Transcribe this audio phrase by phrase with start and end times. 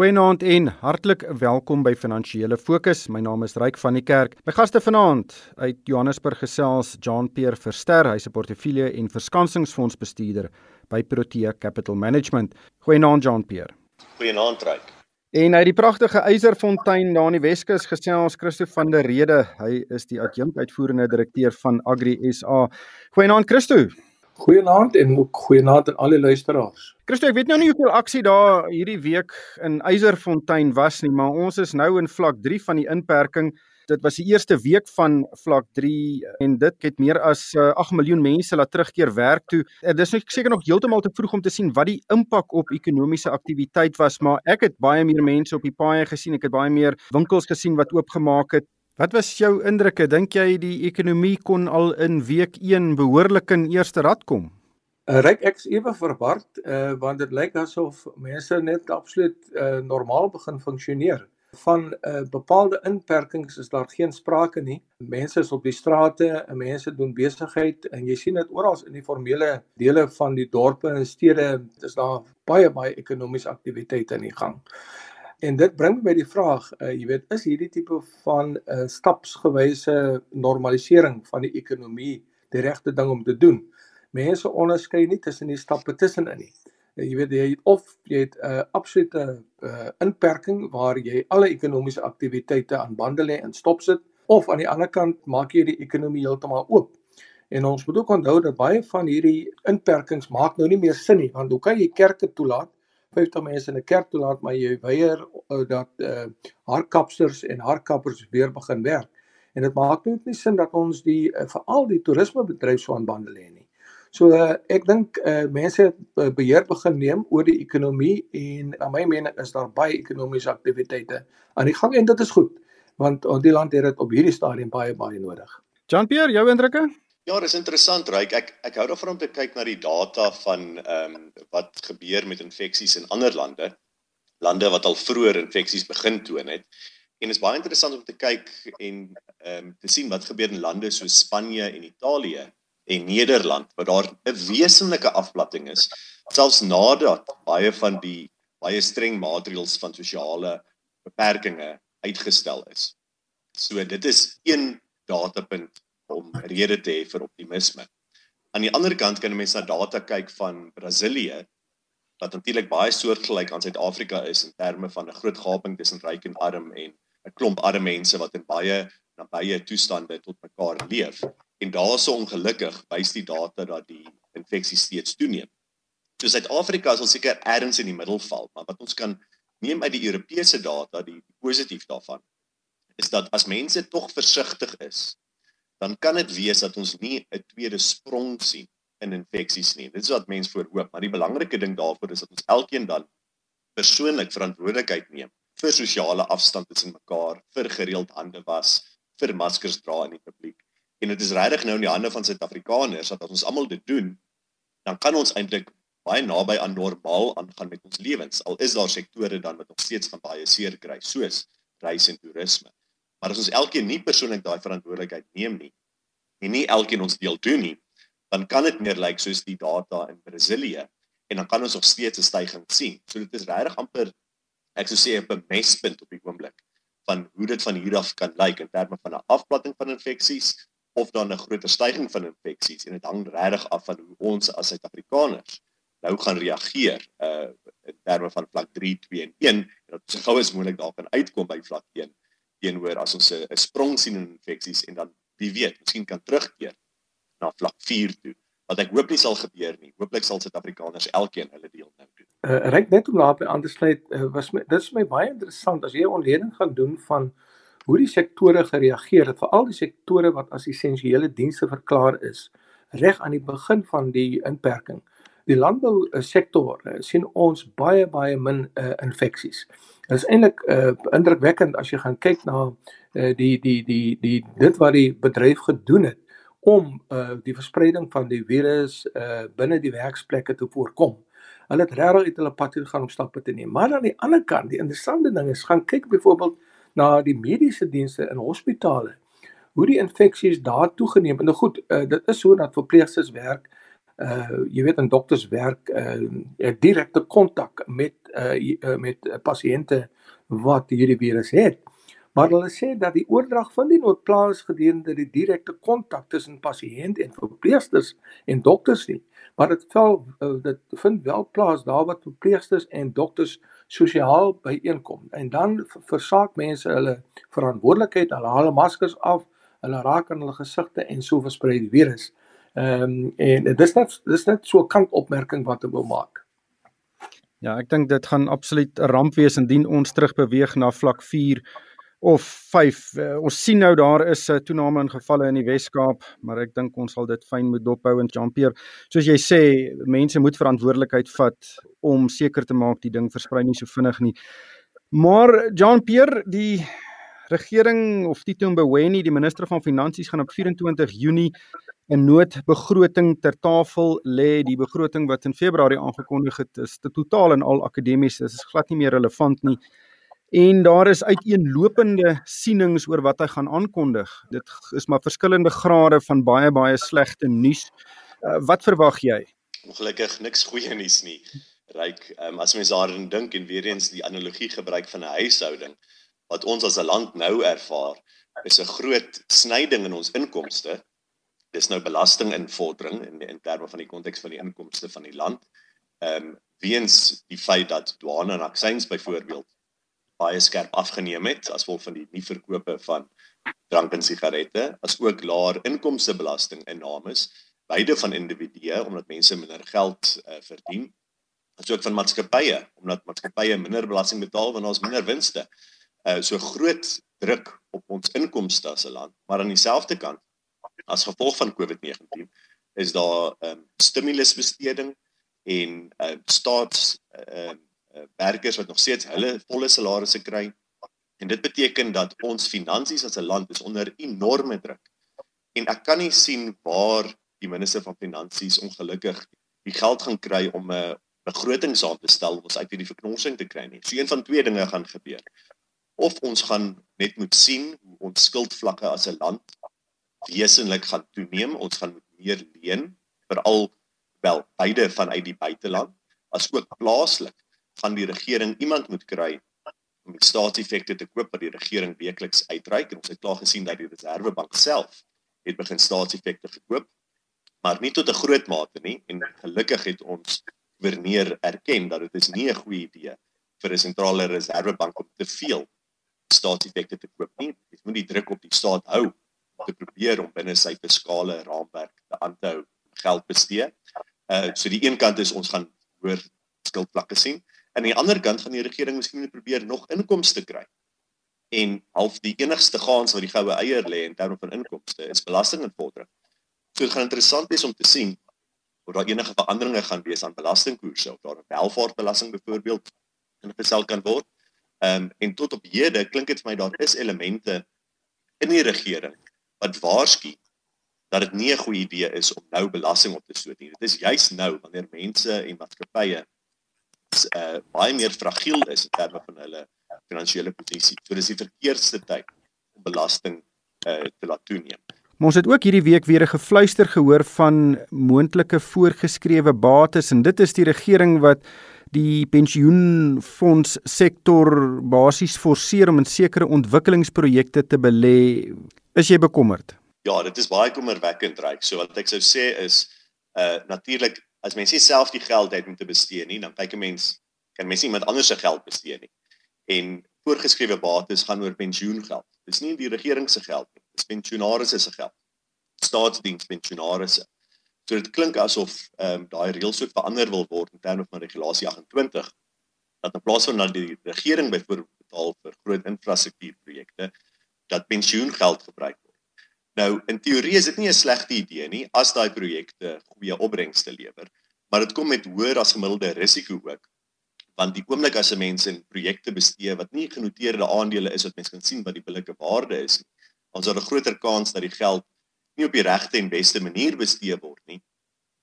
[0.00, 3.02] Goeienaand en hartlik welkom by Finansiële Fokus.
[3.12, 4.38] My naam is Ryk van die Kerk.
[4.48, 10.48] My gaste vanaand uit Johannesburg gesels Jean-Pierre Verster, hy's 'n portefeulje en verskansingsfondsbestuurder
[10.88, 12.54] by Protea Capital Management.
[12.86, 13.74] Goeienaand Jean-Pierre.
[14.16, 14.88] Goeienaand Ryk.
[15.32, 19.46] En uit die pragtige Eiserfontein daar in die Weskus gesels Christo van der Rede.
[19.58, 22.70] Hy is die adjunk uitvoerende direkteur van Agri SA.
[23.10, 23.88] Goeienaand Christo.
[24.40, 26.84] Goeienaand en ook goeienaand aan al die luisteraars.
[27.04, 29.34] Christo, ek weet nou nie hoeveel aksie daar hierdie week
[29.66, 33.50] in Eiserfontein was nie, maar ons is nou in vlak 3 van die inperking.
[33.90, 35.92] Dit was die eerste week van vlak 3
[36.46, 39.60] en dit het meer as 8 uh, miljoen mense laat terugkeer werk toe.
[39.82, 42.54] Uh, dit is nog seker nog heeltemal te vroeg om te sien wat die impak
[42.56, 46.48] op ekonomiese aktiwiteit was, maar ek het baie meer mense op die paaie gesien, ek
[46.48, 48.70] het baie meer winkels gesien wat oopgemaak het.
[48.98, 50.06] Wat was jou indrukke?
[50.10, 54.50] Dink jy die ekonomie kon al in week 1 behoorlik in eerste rad kom?
[55.10, 60.28] Uh, Ryk ek ewe verward uh, want dit lyk asof mense net absoluut uh, normaal
[60.34, 61.24] begin funksioneer.
[61.64, 64.78] Van uh, bepaalde inperkings is daar geen sprake nie.
[65.02, 69.00] Mense is op die strate, en mense doen besigheid en jy sien dit oral in
[69.00, 71.48] die formele dele van die dorpe en stede,
[71.82, 74.60] is daar baie baie ekonomiese aktiwiteite in die gang.
[75.40, 78.58] En dit bring my by die vraag, uh, jy weet, is hierdie tipe van 'n
[78.74, 79.94] uh, stapsgewyse
[80.36, 82.18] normalisering van die ekonomie
[82.52, 83.62] die regte ding om te doen?
[84.12, 86.50] Mense onderskei nie tussen die stappe tussenin nie.
[86.96, 89.22] Uh, jy weet jy het of jy het 'n uh, absolute
[89.62, 94.60] uh, inperking waar jy alle ekonomiese aktiwiteite aan bande lê en stop sit of aan
[94.60, 96.92] die ander kant maak jy die ekonomie heeltemal oop.
[97.48, 101.16] En ons moet ook onthou dat baie van hierdie inperkings maak nou nie meer sin
[101.16, 102.68] nie, want hoe kan jy kerke toelaat
[103.14, 106.26] 50 mense in 'n kerk toelaat maar jy weier uh, dat uh,
[106.70, 109.10] haarkapsters en haarkappers weer begin werk.
[109.54, 113.04] En dit maak net nie sin dat ons die uh, veral die toerismebedryf so aan
[113.04, 113.66] bande lê nie.
[114.10, 118.74] So uh, ek dink uh, mense het uh, beheer begin neem oor die ekonomie en
[118.78, 122.54] na my mening is daar baie ekonomiese aktiwiteite aan die gang en dit is goed
[123.00, 125.50] want uh, die land het dit op hierdie stadium baie baie nodig.
[125.90, 126.86] Jean-Pierre, jou indrukke?
[127.30, 128.32] Ja, dis interessant, Ryk.
[128.34, 132.24] Ek ek hou daarvan om te kyk na die data van ehm um, wat gebeur
[132.26, 133.68] met infeksies in ander lande.
[134.42, 136.64] Lande wat al vroeër infeksies begin toon het.
[137.22, 138.96] En dit is baie interessant om te kyk en
[139.44, 142.48] ehm um, te sien wat gebeur in lande soos Spanje en Italië
[142.96, 145.86] en Nederland waar daar 'n wesenlike afplatting is
[146.34, 148.26] selfs nadat baie van die
[148.58, 150.56] baie streng maatreëls van sosiale
[151.06, 152.96] beperkings uitgestel is.
[153.54, 155.78] So dit is een datapunt
[156.10, 157.86] om rede te hê vir optimisme.
[158.54, 161.46] Aan die ander kant kan 'n mens na data kyk van Brasilië
[162.20, 166.24] wat natuurlik baie soortgelyk aan Suid-Afrika is in terme van 'n groot gaping tussen ryk
[166.24, 166.90] en arm en
[167.26, 171.22] 'n klomp arme mense wat in baie nabye toestande tot mekaar leef.
[171.58, 175.48] En daarso ongelukkig wys die data dat die infeksie steeds toeneem.
[176.20, 179.16] So Suid-Afrika sal seker ergens in die middel val, maar wat ons kan
[179.60, 182.20] neem uit die Europese data, die positief daarvan,
[182.96, 185.16] is dat as mense tog versigtig is
[185.80, 188.68] dan kan dit wees dat ons nie 'n tweede sprong sien
[189.00, 189.88] in infeksies nie.
[189.90, 193.08] Dit is wat mense voorhoop, maar die belangrike ding daarvoor is dat ons elkeen dan
[193.74, 195.30] persoonlik verantwoordelikheid neem
[195.60, 198.80] vir sosiale afstand tussen mekaar, vir gereeld hande was,
[199.20, 200.56] vir maskers dra in die publiek.
[201.00, 203.82] En dit is regtig nou in die hande van Suid-Afrikaners dat as ons almal dit
[203.86, 204.18] doen,
[204.88, 205.70] dan kan ons eintlik
[206.08, 208.44] baie naby aan normaal aangaan met ons lewens.
[208.48, 211.46] Al is daar sektore dan wat nog steeds van baie seer kry, soos
[211.84, 212.72] reis en toerisme.
[213.20, 215.72] Maar as ons elkeen nie persoonlik daai verantwoordelikheid neem nie
[216.40, 217.76] en nie elkeen ons deel doen nie,
[218.32, 220.86] dan kan dit meer lyk soos die data in Brasilië
[221.30, 223.00] en dan kan ons nog steeds 'n stygings sien.
[223.06, 224.12] So dit is regtig amper
[224.74, 226.56] ek sou sê 'n bemestpunt op die oomblik
[227.08, 230.68] van hoe dit van hier af kan lyk in terme van 'n afplatting van infeksies
[230.92, 232.86] of dan 'n groter stygings van infeksies.
[232.86, 235.60] En dit hang regtig af van hoe ons as Suid-Afrikaners
[236.00, 237.48] nou gaan reageer uh
[237.82, 240.94] in terme van vlak 3, 2 en 1 en dat so gou as moontlik daar
[240.94, 242.14] kan uitkom by vlak 1
[242.60, 245.10] teenoor as ons 'n sprong sien in infeksies en dan
[245.40, 246.74] wie weet, miskien kan terugkeer
[247.40, 248.34] na vlak 4 toe.
[248.70, 249.92] Wat ek hoop nie sal gebeur nie.
[249.98, 252.26] Hooplik sal Suid-Afrikaners elkeen hulle deel nou doen.
[252.46, 255.84] Uh, Ryk net om daarby aan te sluit, uh, was my dis my baie interessant
[255.84, 257.32] as jy 'n ontleding gaan doen van
[257.86, 262.50] hoe die sektore gereageer het, veral die sektore wat as essensiële dienste verklaar is
[262.90, 265.02] reg aan die begin van die inperking.
[265.50, 269.64] Die landbou sektor uh, sien ons baie baie min uh, infeksies.
[270.06, 274.36] Dit is eintlik uh, indrukwekkend as jy gaan kyk na uh, die die die die
[274.60, 276.20] dit wat die bedryf gedoen het
[276.60, 281.16] om uh, die verspreiding van die virus uh, binne die werksplekke te voorkom.
[281.70, 283.70] Hulle het regtig uit hulle pad gegaan om stappe te neem.
[283.72, 286.58] Maar aan die ander kant, die interessante ding is gaan kyk byvoorbeeld
[286.98, 289.14] na die mediese dienste in hospitale.
[289.78, 291.46] Hoe die infeksies daar toegeneem het.
[291.46, 293.70] Nou goed, uh, dit is so dat verpleegsters werk
[294.20, 300.08] uh jy weet in dokterswerk uh direkte kontak met uh met pasiënte
[300.48, 301.80] wat hierdie virus het.
[302.32, 306.60] Maar hulle sê dat die oordrag van die nood plaas gedurende die direkte kontak tussen
[306.62, 308.12] pasiënt en verpleegsters
[308.46, 309.18] en dokters nie.
[309.58, 310.20] Maar dit val
[310.62, 313.58] dit vind wel plaas daar wat verpleegsters en dokters
[313.90, 315.26] sosiaal byeenkom.
[315.30, 317.16] En dan versaak mense hulle
[317.50, 319.42] verantwoordelikheid, hulle haal maskers af,
[319.82, 322.30] hulle raak aan hulle gesigte en so versprei die virus.
[322.78, 326.46] Ehm um, en dis net dis net so 'n kantopmerking wat ek wil maak.
[327.60, 331.60] Ja, ek dink dit gaan absoluut 'n ramp wees indien ons terugbeweeg na vlak 4
[332.20, 333.16] of 5.
[333.16, 336.58] Uh, ons sien nou daar is 'n uh, toename in gevalle in die Wes-Kaap, maar
[336.58, 338.74] ek dink ons sal dit fyn moet dophou en Jean-Pierre,
[339.08, 339.62] soos jy sê,
[340.06, 344.34] mense moet verantwoordelikheid vat om seker te maak die ding versprei nie so vinnig nie.
[345.10, 346.86] Maar Jean-Pierre, die
[347.50, 351.50] regering of Tito Mboweni, die minister van finansies gaan op 24 Junie
[352.10, 354.62] 'n noodbegroting ter tafel lê.
[354.62, 358.64] Die begroting wat in Februarie aangekondig het, is te totaal en al akademies, dit is
[358.72, 359.78] glad nie meer relevant nie.
[360.50, 364.30] En daar is uiteenlopende sienings oor wat hy gaan aankondig.
[364.50, 367.90] Dit is maar verskillende grade van baie baie slegte nuus.
[368.42, 369.44] Uh, wat verwag jy?
[369.86, 371.38] Ongelukkig niks goeie nuus nie.
[371.94, 375.94] Ryk, um, as mens daarin dink en weer eens die analogie gebruik van 'n huishouding
[376.50, 378.16] wat ons as 'n land nou ervaar,
[378.64, 381.02] is 'n groot snyding in ons inkomste.
[381.72, 385.62] Dis nou belastinginvordering in in terme van die konteks van die inkomste van die land.
[386.18, 389.66] Ehm um, weens die feit dat douane en aksies byvoorbeeld
[390.40, 393.28] baie skerp afgeneem het as gevolg van die nie verkope van
[393.92, 397.48] drank en sigarette, as ook laer inkomstebelasting innames,
[397.90, 401.10] beide van individue omdat mense minder geld uh, verdien,
[401.80, 405.66] asook van maatskappye omdat maatskappye minder belasting betaal wanneer ons minder winste.
[406.40, 410.40] So groot druk op ons inkomste as 'n land, maar aan dieselfde kant
[411.04, 412.48] as gevolg van COVID-19
[412.94, 415.16] is daar 'n um, stimulusbesteding
[415.62, 417.18] en uh, staats
[417.48, 417.72] uh,
[418.14, 420.72] uh, werkers wat nog steeds hulle volle salarisse kry.
[421.36, 425.10] En dit beteken dat ons finansies as 'n land is onder enorme druk.
[425.72, 429.46] En ek kan nie sien waar die minister van finansies ongelukkig
[429.82, 433.56] die geld gaan kry om 'n begroting saam te stel om ons uit hierdie verknorsing
[433.56, 434.00] te kry nie.
[434.02, 435.42] So een van twee dinge gaan gebeur.
[436.20, 439.76] Of ons gaan net moet sien hoe ons skuldvlakke as 'n land
[440.52, 443.16] wesenlik gaan toeneem, ons gaan meer leen,
[443.48, 443.88] veral
[444.44, 446.12] wel beide vanuit die buiteland
[446.56, 447.56] as ook plaaslik
[448.00, 449.60] van die regering iemand moet kry
[450.24, 453.12] om die staatseffekte te koop wat die regering weekliks uitreik.
[453.12, 455.22] En ons het klaar gesien dat die Reserwebank self
[455.64, 457.08] het begin staatseffekte gekoop
[457.80, 459.22] maar nie tot 'n groot mate nie.
[459.26, 460.62] En gelukkig het ons
[460.98, 463.34] gouverneur erken dat dit is nie 'n goeie idee
[463.80, 465.88] vir 'n sentrale reservebank om te veel
[466.54, 470.40] staatseffekte te koop nie dit moet die druk op die staat hou om te probeer
[470.44, 472.84] om binne sy fiskale raamwerk te aanhou
[473.20, 473.90] geld bestee.
[474.52, 475.88] Uh so die een kant is ons gaan
[476.20, 476.40] hoor
[476.88, 477.60] skuldvlakke sien
[477.92, 480.84] aan die ander kant gaan die regering miskien probeer nog inkomste kry.
[481.70, 485.42] En half die enigste kans wat die goue eier lê in terme van inkomste is
[485.46, 486.28] belastinginvordering.
[486.96, 488.36] So dit gaan interessant wees om te sien
[489.08, 493.12] of daar enige veranderinge gaan wees aan belastingkoerse of daar 'n welvaartbelasting byvoorbeeld
[493.60, 494.46] ingestel kan word.
[495.00, 497.84] Ehm um, en tot op hede klink dit vir my daar is elemente
[498.60, 499.36] in die regering
[499.80, 500.52] wat waarsku
[501.32, 503.88] dat dit nie 'n goeie idee is om nou belasting op te stoot nie.
[503.88, 506.44] Dit is juis nou wanneer mense en maatskappye
[507.56, 509.86] uh, baie meer fragiel is in terme van hulle
[510.28, 511.16] finansiële posisie.
[511.22, 512.44] So dis die verkeerdste tyd
[512.96, 513.60] om belasting
[514.06, 515.00] uh, te laat toeneem.
[515.40, 520.60] Ons het ook hierdie week weer 'n gefluister gehoor van moontlike voorgeskrewe bates en dit
[520.60, 521.64] is die regering wat
[522.16, 528.74] die pensioenfonds sektor basies forceer om in sekere ontwikkelingsprojekte te belê.
[529.18, 529.94] Is jy bekommerd?
[530.26, 531.82] Ja, dit is baie kommerwekkend, reg.
[531.86, 533.06] So wat ek sou sê is
[533.58, 536.94] uh natuurlik as mens nie self die geld het om te bestee nie, dan kyk
[536.94, 537.40] 'n mens
[537.80, 539.30] kan mens nie met ander se geld bestee nie.
[539.88, 542.44] En voorgeskrewe bates gaan oor pensioengeld.
[542.68, 545.32] Dis nie die regering se geld nie, dis pensionaars se geld.
[546.04, 547.40] Staatsdiens pensionaars.
[548.10, 548.90] So dit klink asof
[549.22, 552.48] ehm um, daai reëls ook verander wil word in terme van regulasie 28
[553.22, 557.28] dat in plaas van dat die regering byvoorbeeld betaal vir groot infrastruktuurprojekte
[557.92, 559.36] dat pensioengeld gebruik word.
[560.00, 564.16] Nou in teorie is dit nie 'n slegte idee nie as daai projekte goeie opbrengste
[564.18, 564.50] lewer,
[564.90, 567.06] maar dit kom met hoër as gemiddelde risiko ook.
[567.78, 571.54] Want die oomblik as 'n mens in projekte bestee wat nie genoteerde aandele is wat
[571.54, 573.30] mens kan sien wat die billike waarde is nie,
[573.70, 575.24] ons het 'n groter kans dat die geld
[575.80, 578.00] nie op die regte en beste manier bestee word nie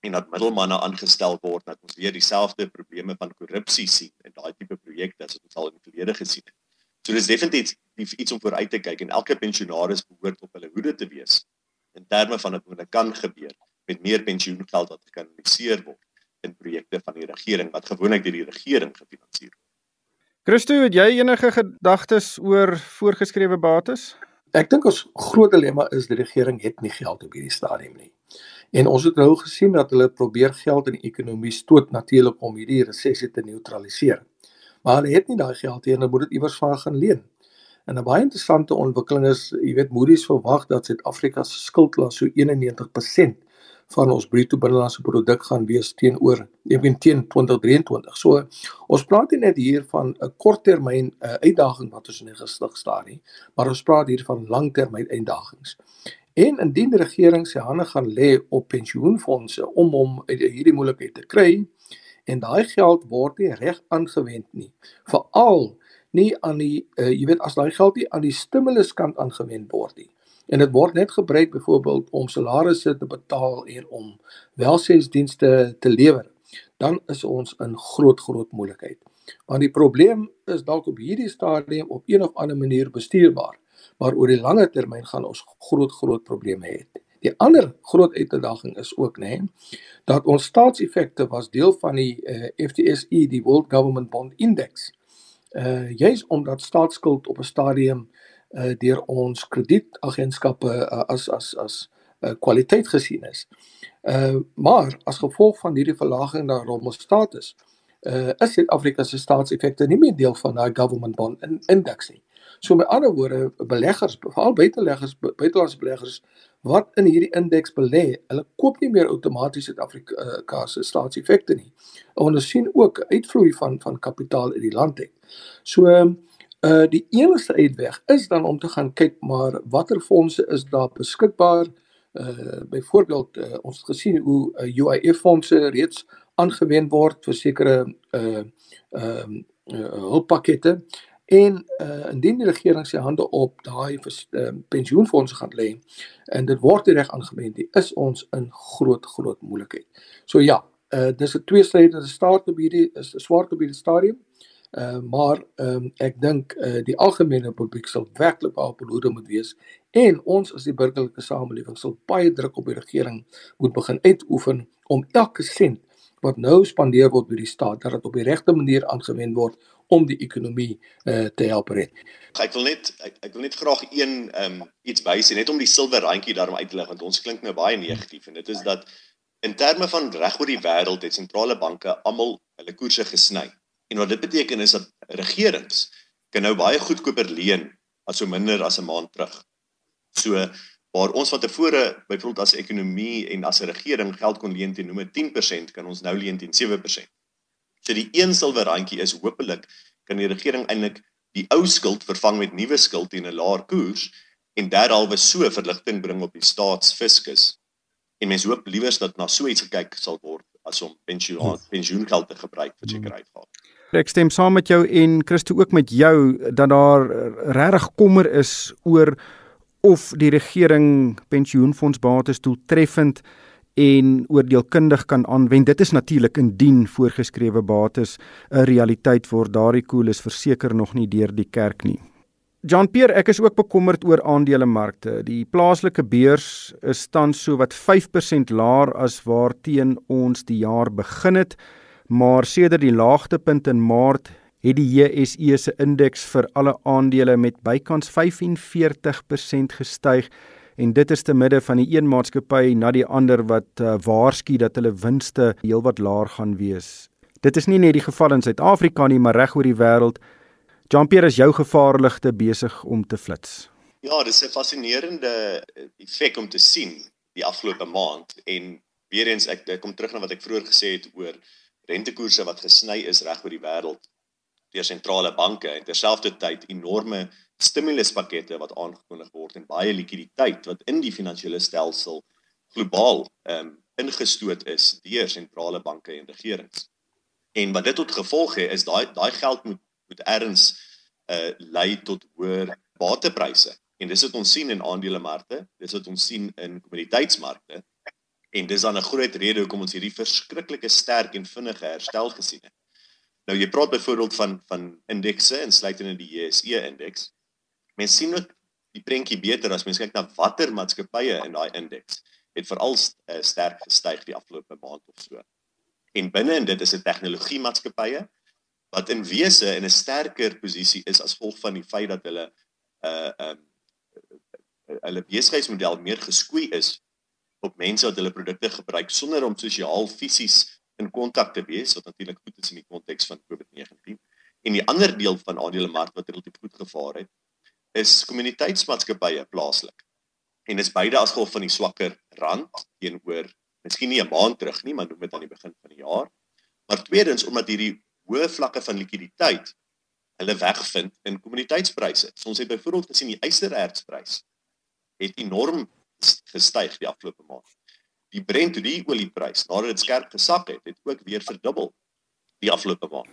[0.06, 4.54] en dat middelmanne aangestel word dat ons weer dieselfde probleme van korrupsie sien in daai
[4.54, 6.56] tipe projekte as wat ons al in die verlede gesien het.
[7.08, 10.94] So dis definitief iets om vooruit te kyk en elke pensionaris behoort op hulle hoede
[10.96, 11.42] te wees
[11.98, 13.56] in terme van wat kan gebeur
[13.90, 16.04] met meer pensioengeld wat gekanaliseer word
[16.46, 19.64] in projekte van die regering wat gewoonlik deur die regering gefinansier word.
[20.48, 24.14] Christo, het jy enige gedagtes oor voorgeskrewe bates?
[24.58, 28.10] Ek dink ons groot dilemma is die regering het nie geld op hierdie stadium nie.
[28.74, 32.58] En ons het nou gesien dat hulle probeer geld in die ekonomie stoot natuurlik om
[32.58, 34.24] hierdie resessie te neutraliseer.
[34.82, 37.22] Maar hulle het nie daai geld nie en hulle moet dit iewers van gaan leen.
[37.86, 42.26] En 'n baie interessante ontwikkeling is, jy weet Moody's verwag dat Suid-Afrika se skuldlas so
[42.26, 43.38] 91%
[43.96, 48.18] van ons bruto binnelandse produk gaan wees teenoor teen teen 2023.
[48.20, 48.42] So
[48.92, 52.78] ons praat nie net hier van 'n korttermyn uh, uitdaging wat ons in die gesig
[52.78, 53.22] staar nie,
[53.56, 55.78] maar ons praat hier van langtermyn uitdagings.
[56.36, 61.14] En indien die regering sy hande gaan lê op pensioenfonde om hom uit hierdie moeilikheid
[61.14, 61.66] te kry
[62.26, 64.72] en daai geld word nie reg aangewend nie,
[65.08, 65.78] veral
[66.12, 69.96] nie aan die uh, jy weet as daai geld nie aan die stimuluskant aangewend word
[69.98, 70.10] nie
[70.48, 74.12] en dit word net gebruik byvoorbeeld om salarisse te betaal en om
[74.60, 76.28] welsynsdienste te lewer,
[76.78, 79.00] dan is ons in groot groot moeilikheid.
[79.46, 83.58] Want die probleem is dalk op hierdie stadium op een of ander manier bestuurbaar,
[84.00, 87.04] maar oor die lange termyn gaan ons groot groot probleme hê.
[87.26, 89.42] Die ander groot uitdaging is ook nê
[90.08, 94.94] dat ons staatseffekte was deel van die uh, eh, FTSE, die World Government Bond Index.
[95.52, 98.28] Uh juis omdat staatsskuld op 'n stadium uh,
[98.80, 101.90] deur ons kredietagentskappe uh, as as as
[102.22, 103.48] uh, kwaliteit gesien is.
[104.04, 107.56] Uh maar as gevolg van hierdie verlaging na rommel status
[108.02, 112.24] uh is Suid-Afrika se staatseffekte nie meer deel van daai government bond index nie.
[112.60, 116.22] So met ander woorde, beleggers, veral buiteleggers, buitelandse beleggers
[116.62, 121.70] wat in hierdie indeks belê, hulle koop nie meer outomaties Suid-Afrika se staatseffekte nie.
[122.16, 125.14] Ons sien ook uitvloei van van kapitaal uit die land uit.
[125.64, 126.10] So uh,
[126.66, 130.90] Uh die enigste uitweg is dan om te gaan kyk maar watter fondse is daar
[130.94, 131.68] beskikbaar.
[132.14, 137.76] Uh byvoorbeeld uh, ons het gesien hoe uh, UIF fondse reeds aangewend word vir sekere
[138.12, 138.50] uh ehm
[138.90, 140.82] uh, uh, hulppakkette
[141.26, 145.70] en uh indien die regering sy hande op daai uh, pensioenfondse gaan lê
[146.26, 149.86] en dit word reg aangewend, is ons in groot groot moeilikheid.
[150.26, 154.18] So ja, uh dis 'n tweestrydige staat op hierdie is swart op hierdie stadium.
[154.18, 154.47] Uh,
[155.02, 159.54] maar um, ek dink uh, die algemene publiek sal werklik baie behoorde moet wees
[159.96, 163.22] en ons as die burgerlike samelewing sal baie druk op die regering
[163.58, 165.80] moet begin uitoefen om elke sent
[166.26, 169.58] wat nou spandeer word by die staat dat dit op die regte manier aangewend word
[169.94, 170.74] om die ekonomie
[171.06, 171.94] uh, te help red.
[172.44, 175.70] Ek wil net ek, ek wil net graag een um, iets wys net om die
[175.70, 178.64] silwer randjie daarom uit te lig want ons klink nou baie negatief en dit is
[178.66, 178.84] dat
[179.46, 183.46] in terme van reg oor die wêreld het sentrale banke almal hulle koerse gesny.
[183.88, 185.88] En wat dit beteken is dat regerings
[186.30, 187.70] kan nou baie goedkoper leen
[188.08, 189.44] as so minder as 'n maand terug.
[190.12, 190.50] So
[190.92, 194.88] waar ons van tevore byvoorbeeld as ekonomie en as 'n regering geld kon leen teen
[194.88, 197.08] noem 10%, kan ons nou leen teen 7%.
[197.82, 199.68] So die een silwer randjie is hopelik
[200.04, 201.02] kan die regering eintlik
[201.38, 204.10] die ou skuld vervang met nuwe skuld teen 'n laer koers
[204.58, 207.58] en derhalwe so verligting bring op die staatsfiskus.
[208.18, 212.28] En mense hoop liewers dat na so iets gekyk sal word as om pensioen pensioengeld
[212.28, 213.57] te gebruik vir sekere uitgawes.
[213.96, 217.06] Ek stem saam met jou en Christo ook met jou dat daar
[217.56, 219.14] regtig kommer is oor
[219.88, 223.22] of die regering pensioenfondsbates doeltreffend
[223.80, 225.70] en oordeelkundig kan aanwend.
[225.70, 228.18] Dit is natuurlik indien voorgeskrewe bates
[228.52, 229.54] 'n realiteit word.
[229.54, 232.00] Daardie koel is verseker nog nie deur die kerk nie.
[232.62, 235.24] Jean Pierre, ek is ook bekommerd oor aandelemarkte.
[235.24, 241.36] Die plaaslike beurs is tans so wat 5% laer as waarteen ons die jaar begin
[241.36, 241.56] het
[242.08, 244.30] maar sedert die laagtepunt in Maart
[244.66, 250.30] het die JSE se indeks vir alle aandele met bykans 45% gestyg
[250.78, 254.58] en dit is te midde van die een maatskappy na die ander wat uh, waarsku
[254.62, 257.10] dat hulle winste heelwat laer gaan wees.
[257.42, 260.18] Dit is nie net die geval in Suid-Afrika nie, maar reg oor die wêreld.
[260.94, 263.70] Jean-Pierre is jou gevaarligte besig om te flits.
[264.02, 265.64] Ja, dis 'n fascinerende
[265.98, 270.20] effek om te sien die afgelope maand en weer eens ek, ek kom terug na
[270.20, 271.34] wat ek vroeër gesê het oor
[271.88, 274.10] rentekoerse wat gesny is reg oor die wêreld
[274.76, 277.28] deur sentrale banke en terselfdertyd enorme
[277.64, 282.24] stimuluspakkette wat aangekondig word en baie likwiditeit wat in die finansiële stelsel
[282.76, 286.84] globaal ehm um, ingestoot is deur sentrale banke en regerings.
[287.58, 290.68] En wat dit tot gevolg het is daai daai geld moet moet erns
[291.34, 293.74] uh lei tot hoër batepryse.
[293.98, 297.82] En dis wat ons sien in aandelemarkte, dis wat ons sien in kommoditeitsmarkte
[298.56, 302.64] En dis dan 'n groot rede hoekom ons hierdie verskriklike sterk en vinnige herstel gesien
[302.64, 302.74] het.
[303.46, 307.32] Nou jy praat byvoorbeeld van van indekse insluitende die JSE indeks.
[307.96, 308.50] Mens sien ook
[308.92, 312.22] die prentjie beter as mens kyk na watter maatskappye in daai indeks
[312.58, 315.42] het veral uh, sterk gestyg die afgelope maand of so.
[316.18, 318.28] En binne in dit is 'n tegnologie maatskappye
[318.96, 322.52] wat in wese in 'n sterker posisie is as gevolg van die feit dat hulle
[323.06, 323.60] uh, um,
[324.88, 326.98] hulle besigheidsmodel meer geskoei is
[327.66, 332.06] op mense wat hulle produkte gebruik sonder om sosiaal fisies in kontak te wees wat
[332.10, 334.18] natuurlik goed is in die konteks van COVID-19.
[334.66, 337.30] En die ander deel van aandelemark wat relatief goed gevaar het,
[337.98, 340.04] is kommuniteitsmaatskappye plaaslik.
[340.68, 343.48] En dis beide as gevolg van die swakker rand teenoor
[343.88, 346.28] miskien nie 'n maand terug nie, maar noem dit aan die begin van die jaar.
[346.88, 349.74] Maar tweedens omdat hierdie hoë vlakke van likwiditeit
[350.38, 352.32] hulle wegvind in kommuniteitspryse.
[352.34, 354.44] So ons het byvoorbeeld gesien die ysterertsprys
[355.18, 355.88] het enorm
[356.52, 357.66] gestyg die afgelope maand.
[358.34, 361.94] Die Brent olieprys nadat dit skerp gesak het, het ook weer verdubbel
[362.60, 363.30] die afgelope maand.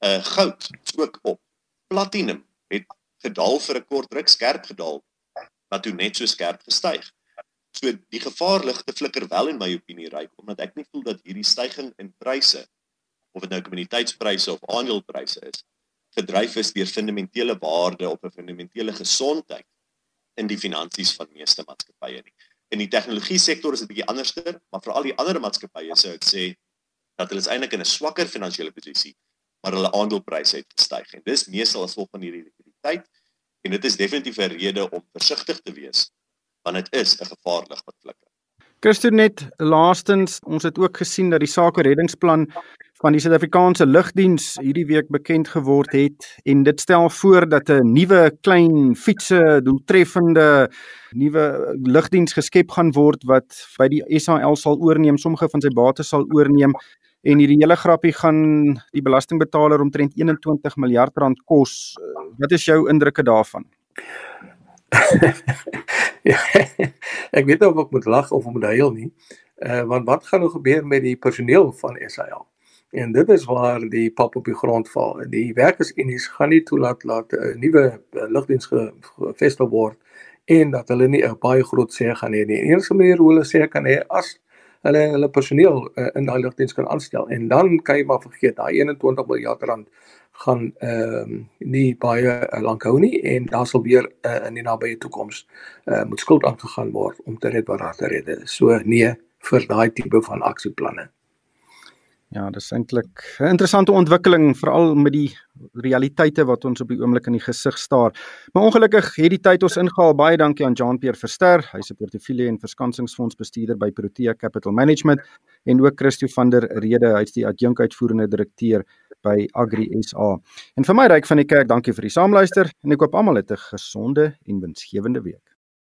[0.00, 1.40] Uh goud is ook op.
[1.86, 2.86] Platinum het
[3.22, 5.02] gedaal vir 'n kort ruk skerp gedaal,
[5.68, 7.12] maar toe net so skerp gestyg.
[7.70, 11.02] So die gevaar lig te flikker wel in my opinie ryk omdat ek nie voel
[11.02, 12.66] dat hierdie stygings in pryse
[13.32, 15.62] of dit nou kommoditeitspryse of aandelepryse is
[16.18, 19.66] gedryf is deur fundamentele waarde op 'n fundamentele gesondheid
[20.36, 22.34] in die finansies van meeste maatskappye nie.
[22.70, 25.96] In die tegnologie sektor is dit 'n bietjie anderster, maar vir al die ander maatskappye
[25.96, 26.54] sou ek sê
[27.18, 29.16] dat hulle is eintlik in 'n swakker finansiële posisie,
[29.62, 33.06] maar hulle aandelepryse het gestyg en dis meestal as gevolg van hierdie likwiditeit
[33.64, 36.10] en dit is definitief 'n rede om versigtig te wees
[36.62, 38.29] want dit is 'n gevaarlig wat flikker.
[38.80, 42.46] Christo net laastens, ons het ook gesien dat die sake reddingsplan
[43.02, 47.92] van die Suid-Afrikaanse lugdiens hierdie week bekend geword het en dit stel voor dat 'n
[47.92, 50.70] nuwe klein fietsse doeltreffende
[51.12, 56.08] nuwe lugdiens geskep gaan word wat by die SAL sal oorneem, sommige van sy bates
[56.08, 56.72] sal oorneem
[57.22, 61.96] en hierdie hele grappie gaan die belastingbetaler omtrent 21 miljard rand kos.
[62.38, 63.64] Wat is jou indrukke daarvan?
[66.30, 66.38] ja,
[67.30, 69.10] ek weet of ek moet lag of moet huil nie.
[69.60, 72.46] Uh want wat gaan nou gebeur met die personeel van SAL?
[72.90, 75.20] En dit is waar die pap op die grond val.
[75.30, 79.98] Die werkersunie's gaan nie toelaat dat 'n uh, nuwe uh, lugdiens gevestig word
[80.44, 82.58] en dat hulle nie 'n baie groot sê gaan hê nie.
[82.58, 84.38] Die enigste manier hoe hulle sê kan hê as
[84.86, 88.56] hulle hulle personeel uh, in daai lugdiens kan aanstel en dan kan jy maar vergeet
[88.56, 89.88] daai 21 miljard rand
[90.44, 94.56] gaan ehm um, nie baie uh, lank hou nie en daar sal weer uh, in
[94.56, 95.44] die nabye toekoms
[95.86, 98.56] uh, moet skuld aangegaan word om te red wat daar te red is.
[98.56, 99.14] So nee
[99.50, 101.08] vir daai tipe van aksieplanne.
[102.30, 105.36] Ja, dis eintlik 'n interessante ontwikkeling veral met die
[105.82, 108.12] realiteite wat ons op die oomblik in die gesig staar.
[108.52, 110.14] Maar ongelukkig het die tyd ons ingehaal.
[110.14, 115.20] Baie dankie aan Jean-Pierre Verster, hy's 'n portefeulje en verskansingsfondsbestuurder by Protea Capital Management
[115.64, 118.84] en ook Christo van der Rede, hy's die adjunkuitvoerende direkteur
[119.22, 120.38] by Agri SA.
[120.76, 123.36] En vir my ryk van die kerk, dankie vir die saamluister en ek hoop almal
[123.36, 125.49] het 'n gesonde en winsgewende week.